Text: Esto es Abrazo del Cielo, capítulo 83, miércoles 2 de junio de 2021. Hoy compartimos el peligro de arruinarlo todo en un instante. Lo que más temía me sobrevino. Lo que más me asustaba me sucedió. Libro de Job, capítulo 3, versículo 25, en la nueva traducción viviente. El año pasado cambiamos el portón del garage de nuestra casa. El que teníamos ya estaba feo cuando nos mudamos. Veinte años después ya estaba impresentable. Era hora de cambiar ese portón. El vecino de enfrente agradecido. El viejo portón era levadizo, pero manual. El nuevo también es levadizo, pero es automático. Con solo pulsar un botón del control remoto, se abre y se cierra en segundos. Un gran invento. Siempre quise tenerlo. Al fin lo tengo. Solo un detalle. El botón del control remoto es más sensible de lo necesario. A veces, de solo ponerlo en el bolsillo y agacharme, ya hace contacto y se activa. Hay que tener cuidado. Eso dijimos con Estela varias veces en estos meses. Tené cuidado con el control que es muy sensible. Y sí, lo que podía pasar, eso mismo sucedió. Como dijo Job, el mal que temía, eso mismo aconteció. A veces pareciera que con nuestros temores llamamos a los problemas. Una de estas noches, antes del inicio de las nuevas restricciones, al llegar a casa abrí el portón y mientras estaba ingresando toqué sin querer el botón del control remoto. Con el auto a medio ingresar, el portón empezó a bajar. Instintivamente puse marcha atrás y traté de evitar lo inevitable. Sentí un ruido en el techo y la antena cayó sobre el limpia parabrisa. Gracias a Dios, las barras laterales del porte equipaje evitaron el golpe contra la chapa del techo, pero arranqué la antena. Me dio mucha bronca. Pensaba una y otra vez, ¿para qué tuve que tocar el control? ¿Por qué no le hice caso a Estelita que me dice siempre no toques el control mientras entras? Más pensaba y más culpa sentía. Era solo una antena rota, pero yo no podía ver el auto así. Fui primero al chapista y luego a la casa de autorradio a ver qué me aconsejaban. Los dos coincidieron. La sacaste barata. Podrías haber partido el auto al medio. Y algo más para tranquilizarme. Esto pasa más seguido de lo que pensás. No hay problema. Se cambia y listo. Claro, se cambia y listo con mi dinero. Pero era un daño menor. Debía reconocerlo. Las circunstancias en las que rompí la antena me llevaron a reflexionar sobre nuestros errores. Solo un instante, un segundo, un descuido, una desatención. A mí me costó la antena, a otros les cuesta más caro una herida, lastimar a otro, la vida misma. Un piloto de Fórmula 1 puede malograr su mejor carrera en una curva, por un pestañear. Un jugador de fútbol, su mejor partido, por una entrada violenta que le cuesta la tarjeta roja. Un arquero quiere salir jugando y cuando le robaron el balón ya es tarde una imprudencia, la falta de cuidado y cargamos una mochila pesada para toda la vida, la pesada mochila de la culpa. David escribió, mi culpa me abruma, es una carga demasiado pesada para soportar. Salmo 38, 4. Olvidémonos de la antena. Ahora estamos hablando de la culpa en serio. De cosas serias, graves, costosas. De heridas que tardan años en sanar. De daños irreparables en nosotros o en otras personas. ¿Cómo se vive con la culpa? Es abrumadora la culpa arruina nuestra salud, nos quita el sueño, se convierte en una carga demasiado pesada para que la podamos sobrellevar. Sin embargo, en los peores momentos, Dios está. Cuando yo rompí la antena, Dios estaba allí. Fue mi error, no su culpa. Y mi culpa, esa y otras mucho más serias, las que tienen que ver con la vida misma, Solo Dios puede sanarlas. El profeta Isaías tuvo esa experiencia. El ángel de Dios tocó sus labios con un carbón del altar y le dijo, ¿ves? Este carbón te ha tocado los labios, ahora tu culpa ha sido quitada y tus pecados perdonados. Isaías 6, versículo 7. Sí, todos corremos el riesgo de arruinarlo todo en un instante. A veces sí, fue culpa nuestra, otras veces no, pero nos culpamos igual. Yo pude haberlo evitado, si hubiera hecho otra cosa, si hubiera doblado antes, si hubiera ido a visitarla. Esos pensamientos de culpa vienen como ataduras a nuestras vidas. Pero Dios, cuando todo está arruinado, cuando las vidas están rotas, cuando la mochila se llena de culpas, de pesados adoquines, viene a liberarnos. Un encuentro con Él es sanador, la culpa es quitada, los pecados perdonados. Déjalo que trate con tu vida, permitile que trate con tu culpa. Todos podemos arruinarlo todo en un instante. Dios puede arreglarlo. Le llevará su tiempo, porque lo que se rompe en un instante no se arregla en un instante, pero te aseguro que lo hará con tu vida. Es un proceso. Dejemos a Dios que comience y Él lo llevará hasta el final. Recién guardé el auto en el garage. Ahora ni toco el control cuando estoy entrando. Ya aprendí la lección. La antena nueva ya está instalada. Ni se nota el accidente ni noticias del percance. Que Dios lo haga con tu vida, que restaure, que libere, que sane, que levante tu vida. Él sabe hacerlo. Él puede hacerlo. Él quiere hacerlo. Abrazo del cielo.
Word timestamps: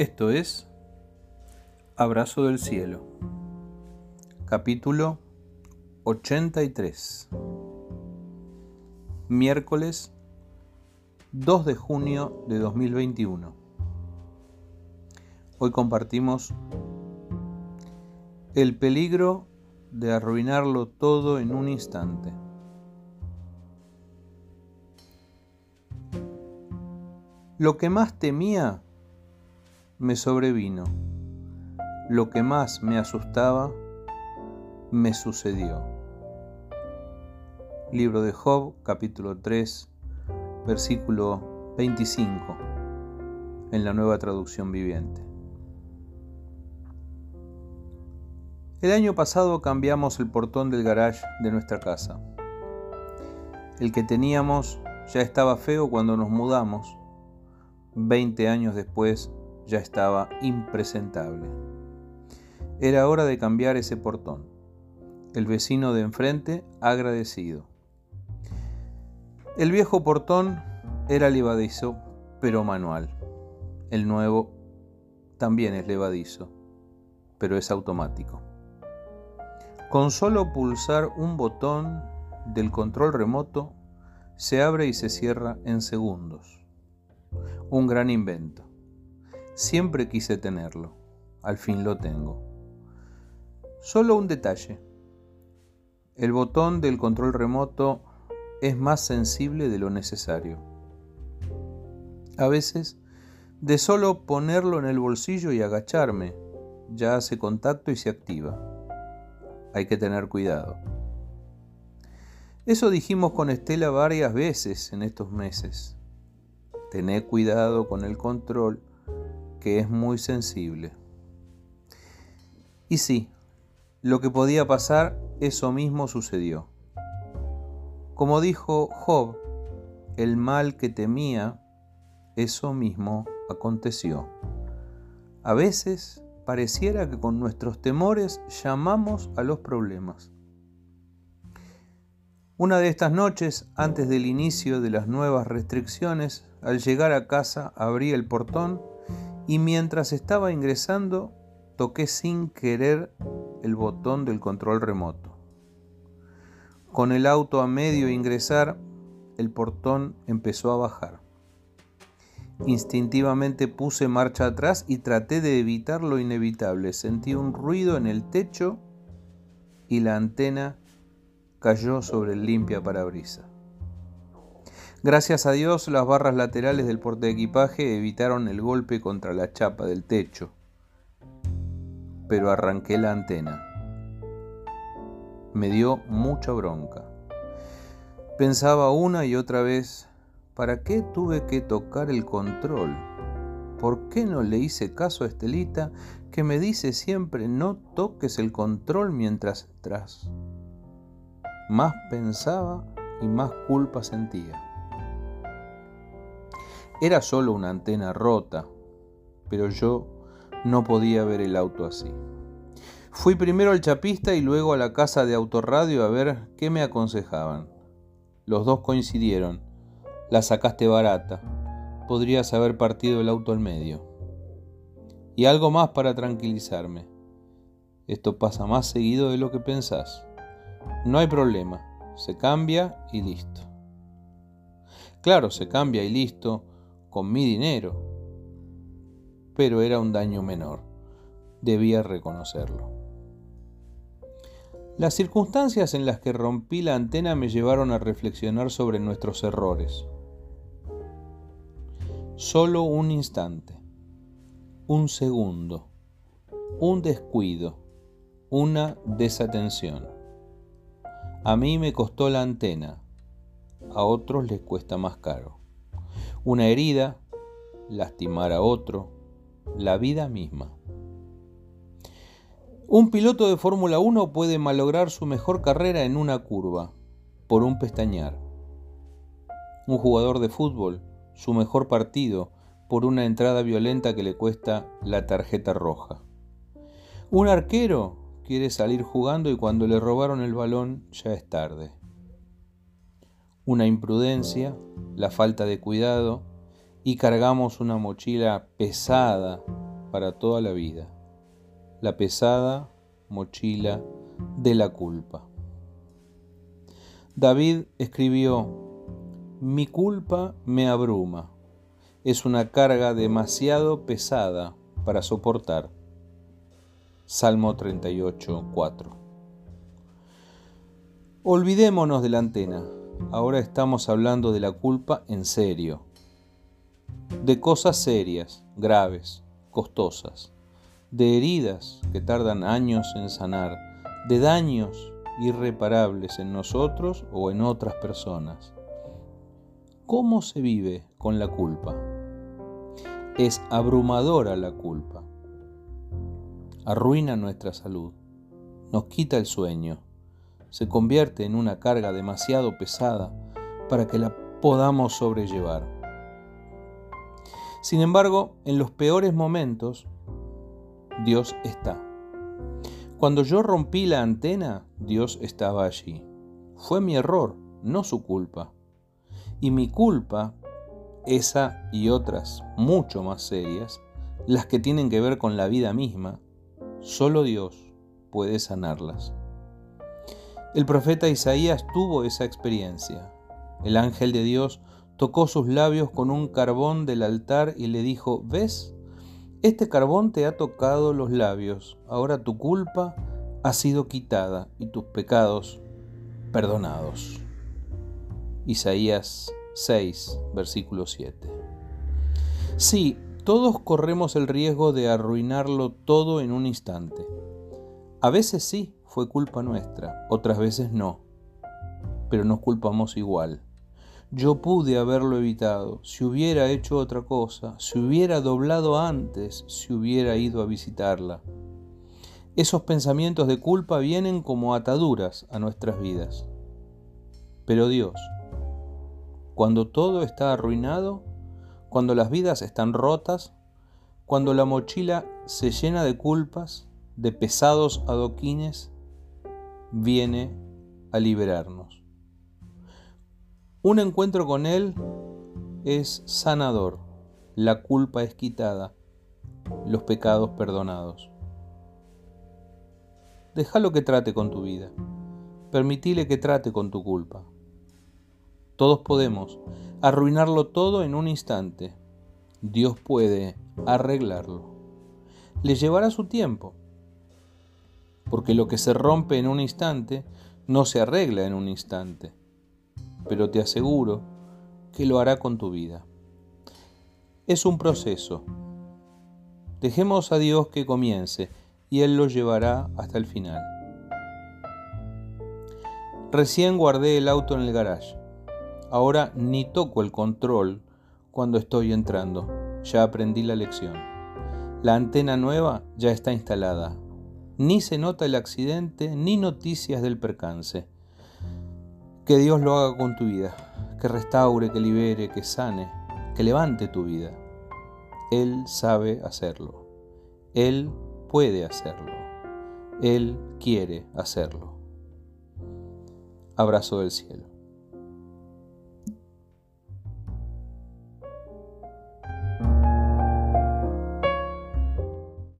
Esto 0.00 0.30
es 0.30 0.66
Abrazo 1.94 2.44
del 2.44 2.58
Cielo, 2.58 3.02
capítulo 4.46 5.18
83, 6.04 7.28
miércoles 9.28 10.14
2 11.32 11.66
de 11.66 11.74
junio 11.74 12.46
de 12.48 12.58
2021. 12.60 13.52
Hoy 15.58 15.70
compartimos 15.70 16.54
el 18.54 18.78
peligro 18.78 19.48
de 19.90 20.14
arruinarlo 20.14 20.88
todo 20.88 21.40
en 21.40 21.54
un 21.54 21.68
instante. 21.68 22.32
Lo 27.58 27.76
que 27.76 27.90
más 27.90 28.18
temía 28.18 28.82
me 30.00 30.16
sobrevino. 30.16 30.84
Lo 32.08 32.30
que 32.30 32.42
más 32.42 32.82
me 32.82 32.96
asustaba 32.96 33.70
me 34.90 35.12
sucedió. 35.12 35.84
Libro 37.92 38.22
de 38.22 38.32
Job, 38.32 38.76
capítulo 38.82 39.36
3, 39.36 39.90
versículo 40.66 41.74
25, 41.76 42.56
en 43.72 43.84
la 43.84 43.92
nueva 43.92 44.18
traducción 44.18 44.72
viviente. 44.72 45.22
El 48.80 48.92
año 48.92 49.14
pasado 49.14 49.60
cambiamos 49.60 50.18
el 50.18 50.30
portón 50.30 50.70
del 50.70 50.82
garage 50.82 51.22
de 51.42 51.52
nuestra 51.52 51.78
casa. 51.78 52.18
El 53.78 53.92
que 53.92 54.02
teníamos 54.02 54.80
ya 55.12 55.20
estaba 55.20 55.58
feo 55.58 55.90
cuando 55.90 56.16
nos 56.16 56.30
mudamos. 56.30 56.96
Veinte 57.94 58.48
años 58.48 58.74
después 58.74 59.30
ya 59.70 59.78
estaba 59.78 60.28
impresentable. 60.42 61.48
Era 62.80 63.08
hora 63.08 63.24
de 63.24 63.38
cambiar 63.38 63.76
ese 63.76 63.96
portón. 63.96 64.44
El 65.34 65.46
vecino 65.46 65.92
de 65.92 66.02
enfrente 66.02 66.64
agradecido. 66.80 67.66
El 69.56 69.70
viejo 69.70 70.02
portón 70.02 70.60
era 71.08 71.30
levadizo, 71.30 71.96
pero 72.40 72.64
manual. 72.64 73.10
El 73.90 74.08
nuevo 74.08 74.50
también 75.38 75.74
es 75.74 75.86
levadizo, 75.86 76.50
pero 77.38 77.56
es 77.56 77.70
automático. 77.70 78.40
Con 79.88 80.10
solo 80.10 80.52
pulsar 80.52 81.08
un 81.16 81.36
botón 81.36 82.02
del 82.46 82.70
control 82.70 83.12
remoto, 83.12 83.72
se 84.36 84.62
abre 84.62 84.86
y 84.86 84.94
se 84.94 85.08
cierra 85.08 85.58
en 85.64 85.80
segundos. 85.80 86.64
Un 87.70 87.86
gran 87.86 88.10
invento. 88.10 88.69
Siempre 89.60 90.08
quise 90.08 90.38
tenerlo. 90.38 90.96
Al 91.42 91.58
fin 91.58 91.84
lo 91.84 91.98
tengo. 91.98 92.42
Solo 93.82 94.16
un 94.16 94.26
detalle. 94.26 94.80
El 96.16 96.32
botón 96.32 96.80
del 96.80 96.96
control 96.96 97.34
remoto 97.34 98.02
es 98.62 98.74
más 98.74 99.04
sensible 99.04 99.68
de 99.68 99.78
lo 99.78 99.90
necesario. 99.90 100.58
A 102.38 102.48
veces, 102.48 102.96
de 103.60 103.76
solo 103.76 104.24
ponerlo 104.24 104.78
en 104.78 104.86
el 104.86 104.98
bolsillo 104.98 105.52
y 105.52 105.60
agacharme, 105.60 106.34
ya 106.88 107.16
hace 107.16 107.38
contacto 107.38 107.90
y 107.90 107.96
se 107.96 108.08
activa. 108.08 108.58
Hay 109.74 109.84
que 109.84 109.98
tener 109.98 110.28
cuidado. 110.28 110.78
Eso 112.64 112.88
dijimos 112.88 113.32
con 113.32 113.50
Estela 113.50 113.90
varias 113.90 114.32
veces 114.32 114.94
en 114.94 115.02
estos 115.02 115.30
meses. 115.30 115.98
Tené 116.90 117.26
cuidado 117.26 117.88
con 117.88 118.06
el 118.06 118.16
control 118.16 118.84
que 119.60 119.78
es 119.78 119.88
muy 119.88 120.18
sensible. 120.18 120.92
Y 122.88 122.98
sí, 122.98 123.30
lo 124.02 124.20
que 124.20 124.30
podía 124.30 124.66
pasar, 124.66 125.20
eso 125.40 125.70
mismo 125.72 126.08
sucedió. 126.08 126.66
Como 128.14 128.40
dijo 128.40 128.88
Job, 128.88 129.36
el 130.16 130.36
mal 130.36 130.76
que 130.76 130.88
temía, 130.88 131.62
eso 132.36 132.74
mismo 132.74 133.26
aconteció. 133.48 134.28
A 135.42 135.54
veces 135.54 136.24
pareciera 136.44 137.08
que 137.08 137.18
con 137.18 137.38
nuestros 137.38 137.80
temores 137.80 138.40
llamamos 138.62 139.30
a 139.36 139.42
los 139.42 139.60
problemas. 139.60 140.32
Una 142.56 142.78
de 142.78 142.88
estas 142.88 143.12
noches, 143.12 143.70
antes 143.74 144.08
del 144.08 144.26
inicio 144.26 144.80
de 144.80 144.90
las 144.90 145.06
nuevas 145.06 145.46
restricciones, 145.46 146.44
al 146.60 146.80
llegar 146.80 147.12
a 147.12 147.26
casa 147.26 147.72
abrí 147.74 148.10
el 148.12 148.26
portón 148.26 148.82
y 149.50 149.58
mientras 149.58 150.12
estaba 150.12 150.52
ingresando 150.52 151.32
toqué 151.74 152.06
sin 152.06 152.50
querer 152.50 153.12
el 153.64 153.74
botón 153.74 154.24
del 154.24 154.38
control 154.38 154.80
remoto. 154.80 155.36
Con 156.92 157.10
el 157.10 157.26
auto 157.26 157.60
a 157.60 157.66
medio 157.66 158.08
ingresar, 158.08 158.78
el 159.38 159.50
portón 159.50 160.14
empezó 160.28 160.70
a 160.70 160.76
bajar. 160.76 161.20
Instintivamente 162.64 163.66
puse 163.66 164.06
marcha 164.06 164.46
atrás 164.46 164.84
y 164.86 164.98
traté 164.98 165.40
de 165.40 165.58
evitar 165.58 166.04
lo 166.04 166.20
inevitable. 166.20 166.92
Sentí 166.92 167.34
un 167.34 167.52
ruido 167.52 167.96
en 167.96 168.06
el 168.06 168.30
techo 168.30 168.78
y 169.88 169.98
la 169.98 170.14
antena 170.14 170.78
cayó 171.58 172.02
sobre 172.02 172.34
el 172.34 172.46
limpia 172.46 172.84
parabrisa. 172.84 173.49
Gracias 175.02 175.46
a 175.46 175.52
Dios, 175.52 175.88
las 175.88 176.04
barras 176.04 176.34
laterales 176.34 176.86
del 176.86 176.98
porte 176.98 177.30
equipaje 177.30 177.96
evitaron 177.96 178.48
el 178.48 178.60
golpe 178.60 179.00
contra 179.00 179.32
la 179.32 179.50
chapa 179.50 179.86
del 179.86 180.04
techo, 180.04 180.50
pero 182.28 182.50
arranqué 182.50 182.98
la 182.98 183.10
antena. 183.10 183.64
Me 185.54 185.70
dio 185.70 186.02
mucha 186.08 186.52
bronca. 186.52 187.06
Pensaba 188.36 188.90
una 188.90 189.24
y 189.24 189.36
otra 189.36 189.62
vez, 189.62 190.06
¿para 190.52 190.82
qué 190.82 191.00
tuve 191.00 191.46
que 191.46 191.62
tocar 191.62 192.10
el 192.10 192.26
control? 192.26 192.94
¿Por 193.78 194.10
qué 194.10 194.26
no 194.26 194.42
le 194.42 194.58
hice 194.58 194.92
caso 194.92 195.24
a 195.24 195.28
Estelita 195.28 195.92
que 196.30 196.44
me 196.44 196.58
dice 196.58 196.92
siempre 196.92 197.48
no 197.48 197.76
toques 197.96 198.38
el 198.38 198.52
control 198.52 199.12
mientras 199.12 199.66
entras? 199.76 200.30
Más 201.70 201.94
pensaba 202.10 202.84
y 203.22 203.28
más 203.28 203.50
culpa 203.66 204.02
sentía. 204.04 204.69
Era 207.02 207.22
solo 207.22 207.52
una 207.52 207.70
antena 207.70 208.12
rota, 208.12 208.66
pero 209.48 209.70
yo 209.70 210.06
no 210.66 210.84
podía 210.84 211.24
ver 211.24 211.40
el 211.40 211.56
auto 211.56 211.86
así. 211.86 212.12
Fui 213.10 213.36
primero 213.36 213.70
al 213.70 213.80
chapista 213.80 214.34
y 214.34 214.42
luego 214.42 214.74
a 214.74 214.76
la 214.76 214.92
casa 214.92 215.24
de 215.24 215.34
autorradio 215.34 216.04
a 216.04 216.08
ver 216.08 216.50
qué 216.58 216.68
me 216.68 216.82
aconsejaban. 216.82 217.70
Los 218.44 218.66
dos 218.66 218.80
coincidieron. 218.80 219.62
La 220.30 220.42
sacaste 220.42 220.88
barata. 220.88 221.40
Podrías 222.06 222.52
haber 222.52 222.76
partido 222.76 223.22
el 223.22 223.30
auto 223.30 223.52
al 223.52 223.60
medio. 223.60 224.04
Y 225.36 225.46
algo 225.46 225.70
más 225.70 225.90
para 225.90 226.14
tranquilizarme. 226.14 227.08
Esto 228.06 228.38
pasa 228.38 228.66
más 228.66 228.86
seguido 228.86 229.30
de 229.30 229.38
lo 229.38 229.50
que 229.50 229.60
pensás. 229.60 230.26
No 231.06 231.18
hay 231.18 231.28
problema. 231.28 231.80
Se 232.16 232.36
cambia 232.36 233.06
y 233.10 233.22
listo. 233.22 233.62
Claro, 235.22 235.50
se 235.50 235.66
cambia 235.66 236.04
y 236.04 236.10
listo 236.10 236.64
con 237.10 237.30
mi 237.30 237.44
dinero. 237.44 238.00
Pero 239.56 239.82
era 239.82 239.98
un 239.98 240.12
daño 240.12 240.42
menor. 240.42 240.80
Debía 241.60 242.02
reconocerlo. 242.02 242.90
Las 244.96 245.14
circunstancias 245.14 245.94
en 245.94 246.06
las 246.06 246.20
que 246.20 246.32
rompí 246.32 246.82
la 246.82 246.94
antena 246.94 247.34
me 247.34 247.48
llevaron 247.48 247.90
a 247.90 247.98
reflexionar 247.98 248.70
sobre 248.70 249.00
nuestros 249.00 249.42
errores. 249.44 250.06
Solo 252.36 252.82
un 252.82 253.10
instante, 253.10 253.74
un 254.86 255.08
segundo, 255.08 255.88
un 256.78 257.02
descuido, 257.02 257.76
una 258.48 258.96
desatención. 259.04 260.06
A 261.44 261.56
mí 261.56 261.78
me 261.78 261.92
costó 261.92 262.30
la 262.30 262.42
antena, 262.42 263.02
a 263.94 264.04
otros 264.04 264.50
les 264.50 264.60
cuesta 264.60 264.96
más 264.96 265.16
caro 265.18 265.59
una 266.42 266.68
herida, 266.68 267.18
lastimar 267.90 268.52
a 268.52 268.62
otro, 268.62 269.10
la 269.76 269.98
vida 269.98 270.28
misma. 270.30 270.72
Un 272.88 273.10
piloto 273.10 273.48
de 273.48 273.58
Fórmula 273.58 273.98
1 273.98 274.32
puede 274.32 274.58
malograr 274.58 275.10
su 275.10 275.26
mejor 275.26 275.60
carrera 275.60 276.04
en 276.04 276.16
una 276.16 276.38
curva, 276.38 276.92
por 277.46 277.62
un 277.62 277.78
pestañear. 277.78 278.38
Un 279.86 279.98
jugador 279.98 280.38
de 280.38 280.48
fútbol, 280.48 281.02
su 281.34 281.52
mejor 281.52 281.88
partido, 281.88 282.52
por 282.88 283.04
una 283.04 283.26
entrada 283.26 283.62
violenta 283.62 284.14
que 284.14 284.22
le 284.22 284.34
cuesta 284.34 284.88
la 285.02 285.26
tarjeta 285.26 285.74
roja. 285.74 286.22
Un 287.30 287.48
arquero 287.48 288.16
quiere 288.44 288.70
salir 288.70 289.02
jugando 289.02 289.50
y 289.50 289.56
cuando 289.56 289.86
le 289.86 290.00
robaron 290.00 290.40
el 290.40 290.54
balón 290.54 291.04
ya 291.12 291.34
es 291.34 291.46
tarde 291.48 291.92
una 293.64 293.86
imprudencia, 293.86 294.76
la 295.16 295.30
falta 295.30 295.64
de 295.64 295.80
cuidado 295.80 296.42
y 297.04 297.16
cargamos 297.16 297.80
una 297.80 297.96
mochila 297.96 298.66
pesada 298.76 299.62
para 300.10 300.38
toda 300.38 300.60
la 300.60 300.72
vida, 300.72 301.08
la 302.00 302.16
pesada 302.16 302.90
mochila 303.28 304.02
de 304.58 304.74
la 304.74 304.90
culpa. 304.90 305.46
David 307.36 307.84
escribió, 307.98 308.68
mi 309.60 309.86
culpa 309.86 310.54
me 310.64 310.88
abruma, 310.88 311.50
es 312.24 312.44
una 312.44 312.70
carga 312.70 313.14
demasiado 313.14 314.04
pesada 314.04 314.74
para 315.04 315.22
soportar. 315.22 315.90
Salmo 317.24 317.76
38, 317.76 318.70
4. 318.74 319.16
Olvidémonos 321.42 322.22
de 322.22 322.28
la 322.28 322.38
antena. 322.38 322.99
Ahora 323.32 323.58
estamos 323.58 324.08
hablando 324.08 324.52
de 324.52 324.60
la 324.60 324.72
culpa 324.72 325.22
en 325.28 325.44
serio. 325.44 326.02
De 327.44 327.60
cosas 327.60 327.96
serias, 327.96 328.64
graves, 328.76 329.44
costosas. 329.70 330.52
De 331.10 331.36
heridas 331.36 332.00
que 332.12 332.20
tardan 332.20 332.64
años 332.64 333.06
en 333.16 333.30
sanar. 333.30 333.78
De 334.28 334.38
daños 334.38 335.12
irreparables 335.40 336.38
en 336.38 336.52
nosotros 336.52 337.24
o 337.32 337.50
en 337.50 337.62
otras 337.62 337.94
personas. 337.94 338.74
¿Cómo 340.06 340.42
se 340.42 340.60
vive 340.60 341.06
con 341.18 341.38
la 341.38 341.48
culpa? 341.48 341.94
Es 343.38 343.62
abrumadora 343.70 344.56
la 344.56 344.72
culpa 344.72 345.22
arruina 346.84 347.36
nuestra 347.36 347.72
salud, 347.72 348.12
nos 348.90 349.04
quita 349.04 349.36
el 349.36 349.46
sueño, 349.46 349.98
se 350.70 350.88
convierte 350.88 351.44
en 351.44 351.54
una 351.54 351.78
carga 351.78 352.12
demasiado 352.12 352.78
pesada 352.78 353.32
para 353.88 354.06
que 354.06 354.18
la 354.18 354.34
podamos 354.60 355.14
sobrellevar. 355.14 355.86
Sin 357.82 358.00
embargo, 358.00 358.56
en 358.64 358.78
los 358.78 358.90
peores 358.90 359.34
momentos, 359.34 360.06
Dios 361.24 361.54
está. 361.64 362.00
Cuando 363.18 363.42
yo 363.42 363.62
rompí 363.62 364.06
la 364.06 364.22
antena, 364.22 364.86
Dios 364.98 365.38
estaba 365.42 365.84
allí. 365.84 366.24
Fue 366.76 367.00
mi 367.00 367.16
error, 367.16 367.56
no 367.82 368.04
su 368.04 368.22
culpa. 368.22 368.72
Y 369.60 369.70
mi 369.70 369.90
culpa, 369.90 370.54
esa 371.26 371.88
y 371.92 372.08
otras 372.08 372.62
mucho 372.76 373.22
más 373.22 373.42
serias, 373.42 374.00
las 374.46 374.66
que 374.66 374.78
tienen 374.78 375.10
que 375.10 375.20
ver 375.20 375.36
con 375.36 375.56
la 375.56 375.68
vida 375.68 375.92
misma, 375.92 376.40
Solo 377.00 377.44
Dios 377.44 377.74
puede 378.30 378.58
sanarlas. 378.58 379.32
El 380.72 380.86
profeta 380.86 381.28
Isaías 381.28 381.84
tuvo 381.92 382.22
esa 382.22 382.44
experiencia. 382.44 383.32
El 383.84 383.96
ángel 383.96 384.30
de 384.30 384.44
Dios 384.44 384.80
tocó 385.16 385.48
sus 385.48 385.66
labios 385.66 386.10
con 386.10 386.30
un 386.30 386.46
carbón 386.46 387.06
del 387.06 387.24
altar 387.24 387.74
y 387.76 387.88
le 387.88 388.02
dijo, 388.02 388.42
¿ves? 388.44 388.94
Este 389.62 389.88
carbón 389.88 390.30
te 390.30 390.46
ha 390.46 390.56
tocado 390.56 391.12
los 391.12 391.32
labios, 391.32 391.98
ahora 392.08 392.44
tu 392.44 392.56
culpa 392.56 393.16
ha 393.64 393.72
sido 393.72 394.06
quitada 394.06 394.68
y 394.78 394.86
tus 394.86 395.04
pecados 395.04 395.80
perdonados. 396.52 397.40
Isaías 398.64 399.52
6, 399.74 400.38
versículo 400.54 401.06
7. 401.06 401.50
Sí, 402.76 403.18
todos 403.42 403.80
corremos 403.80 404.36
el 404.36 404.46
riesgo 404.46 404.92
de 404.92 405.08
arruinarlo 405.08 405.90
todo 405.90 406.40
en 406.40 406.52
un 406.52 406.64
instante. 406.64 407.26
A 408.20 408.30
veces 408.30 408.62
sí, 408.62 408.94
fue 409.10 409.28
culpa 409.28 409.64
nuestra, 409.64 410.28
otras 410.30 410.56
veces 410.56 410.92
no, 410.92 411.18
pero 412.28 412.44
nos 412.44 412.60
culpamos 412.60 413.16
igual. 413.16 413.60
Yo 414.30 414.62
pude 414.62 414.98
haberlo 414.98 415.36
evitado, 415.36 415.98
si 416.04 416.22
hubiera 416.22 416.70
hecho 416.70 416.96
otra 416.96 417.22
cosa, 417.22 417.74
si 417.80 417.98
hubiera 417.98 418.40
doblado 418.40 419.00
antes, 419.00 419.64
si 419.66 419.92
hubiera 419.92 420.36
ido 420.36 420.62
a 420.62 420.66
visitarla. 420.66 421.40
Esos 422.54 422.82
pensamientos 422.82 423.48
de 423.48 423.58
culpa 423.58 423.98
vienen 423.98 424.42
como 424.42 424.76
ataduras 424.76 425.48
a 425.50 425.58
nuestras 425.58 426.00
vidas. 426.00 426.46
Pero 427.64 427.88
Dios, 427.88 428.14
cuando 429.56 429.88
todo 429.88 430.22
está 430.22 430.52
arruinado, 430.52 431.24
cuando 431.88 432.14
las 432.14 432.30
vidas 432.30 432.62
están 432.62 432.92
rotas, 432.92 433.54
cuando 434.24 434.54
la 434.54 434.64
mochila 434.64 435.24
se 435.46 435.72
llena 435.72 436.04
de 436.04 436.16
culpas, 436.16 436.86
de 437.16 437.32
pesados 437.32 438.04
adoquines, 438.06 438.92
viene 439.92 440.54
a 441.12 441.18
liberarnos. 441.18 442.02
Un 443.82 443.98
encuentro 443.98 444.46
con 444.46 444.66
Él 444.66 444.94
es 445.84 446.22
sanador, 446.26 446.98
la 447.56 447.82
culpa 447.82 448.22
es 448.22 448.34
quitada, 448.34 448.94
los 449.86 450.02
pecados 450.04 450.50
perdonados. 450.50 451.30
Déjalo 453.54 453.90
que 453.92 454.02
trate 454.02 454.32
con 454.34 454.50
tu 454.50 454.62
vida, 454.62 454.90
permitile 455.70 456.28
que 456.28 456.36
trate 456.36 456.72
con 456.72 456.90
tu 456.90 457.02
culpa. 457.02 457.42
Todos 458.76 459.00
podemos 459.00 459.58
arruinarlo 460.00 460.68
todo 460.68 461.02
en 461.02 461.14
un 461.14 461.28
instante. 461.28 461.94
Dios 462.62 462.98
puede 463.00 463.56
arreglarlo. 463.86 464.74
Le 465.62 465.74
llevará 465.74 466.10
su 466.10 466.26
tiempo, 466.26 466.74
porque 468.30 468.54
lo 468.54 468.68
que 468.68 468.78
se 468.78 468.94
rompe 468.94 469.38
en 469.38 469.48
un 469.48 469.60
instante 469.60 470.24
no 470.66 470.84
se 470.84 471.00
arregla 471.00 471.44
en 471.46 471.52
un 471.52 471.68
instante, 471.68 472.32
pero 473.28 473.50
te 473.50 473.60
aseguro 473.60 474.22
que 474.92 475.04
lo 475.04 475.18
hará 475.18 475.38
con 475.38 475.58
tu 475.58 475.70
vida. 475.70 476.04
Es 477.46 477.66
un 477.66 477.76
proceso. 477.76 478.44
Dejemos 479.80 480.30
a 480.30 480.38
Dios 480.38 480.68
que 480.68 480.86
comience 480.86 481.50
y 481.88 482.02
Él 482.02 482.16
lo 482.16 482.28
llevará 482.28 482.88
hasta 482.96 483.18
el 483.18 483.26
final. 483.26 483.60
Recién 486.30 486.78
guardé 486.78 487.18
el 487.18 487.28
auto 487.28 487.54
en 487.54 487.62
el 487.62 487.72
garage. 487.72 488.16
Ahora 488.92 489.32
ni 489.34 489.64
toco 489.64 490.02
el 490.02 490.12
control 490.12 490.82
cuando 491.32 491.58
estoy 491.58 491.92
entrando. 491.92 492.48
Ya 492.84 493.02
aprendí 493.02 493.42
la 493.42 493.56
lección. 493.56 493.94
La 494.82 494.94
antena 494.94 495.36
nueva 495.36 495.82
ya 495.96 496.12
está 496.12 496.32
instalada. 496.32 496.96
Ni 497.60 497.82
se 497.82 497.98
nota 497.98 498.24
el 498.24 498.36
accidente 498.36 499.14
ni 499.14 499.36
noticias 499.36 500.00
del 500.00 500.18
percance. 500.18 500.86
Que 502.24 502.38
Dios 502.38 502.58
lo 502.58 502.74
haga 502.78 502.96
con 502.96 503.16
tu 503.16 503.26
vida, 503.26 503.54
que 504.00 504.08
restaure, 504.08 504.72
que 504.72 504.80
libere, 504.80 505.28
que 505.28 505.44
sane, 505.44 505.86
que 506.34 506.42
levante 506.42 506.88
tu 506.88 507.04
vida. 507.04 507.36
Él 508.32 508.62
sabe 508.66 509.20
hacerlo. 509.22 509.86
Él 510.54 510.90
puede 511.28 511.66
hacerlo. 511.66 512.10
Él 513.02 513.38
quiere 513.60 514.06
hacerlo. 514.14 514.78
Abrazo 516.56 517.00
del 517.00 517.10
cielo. 517.10 517.44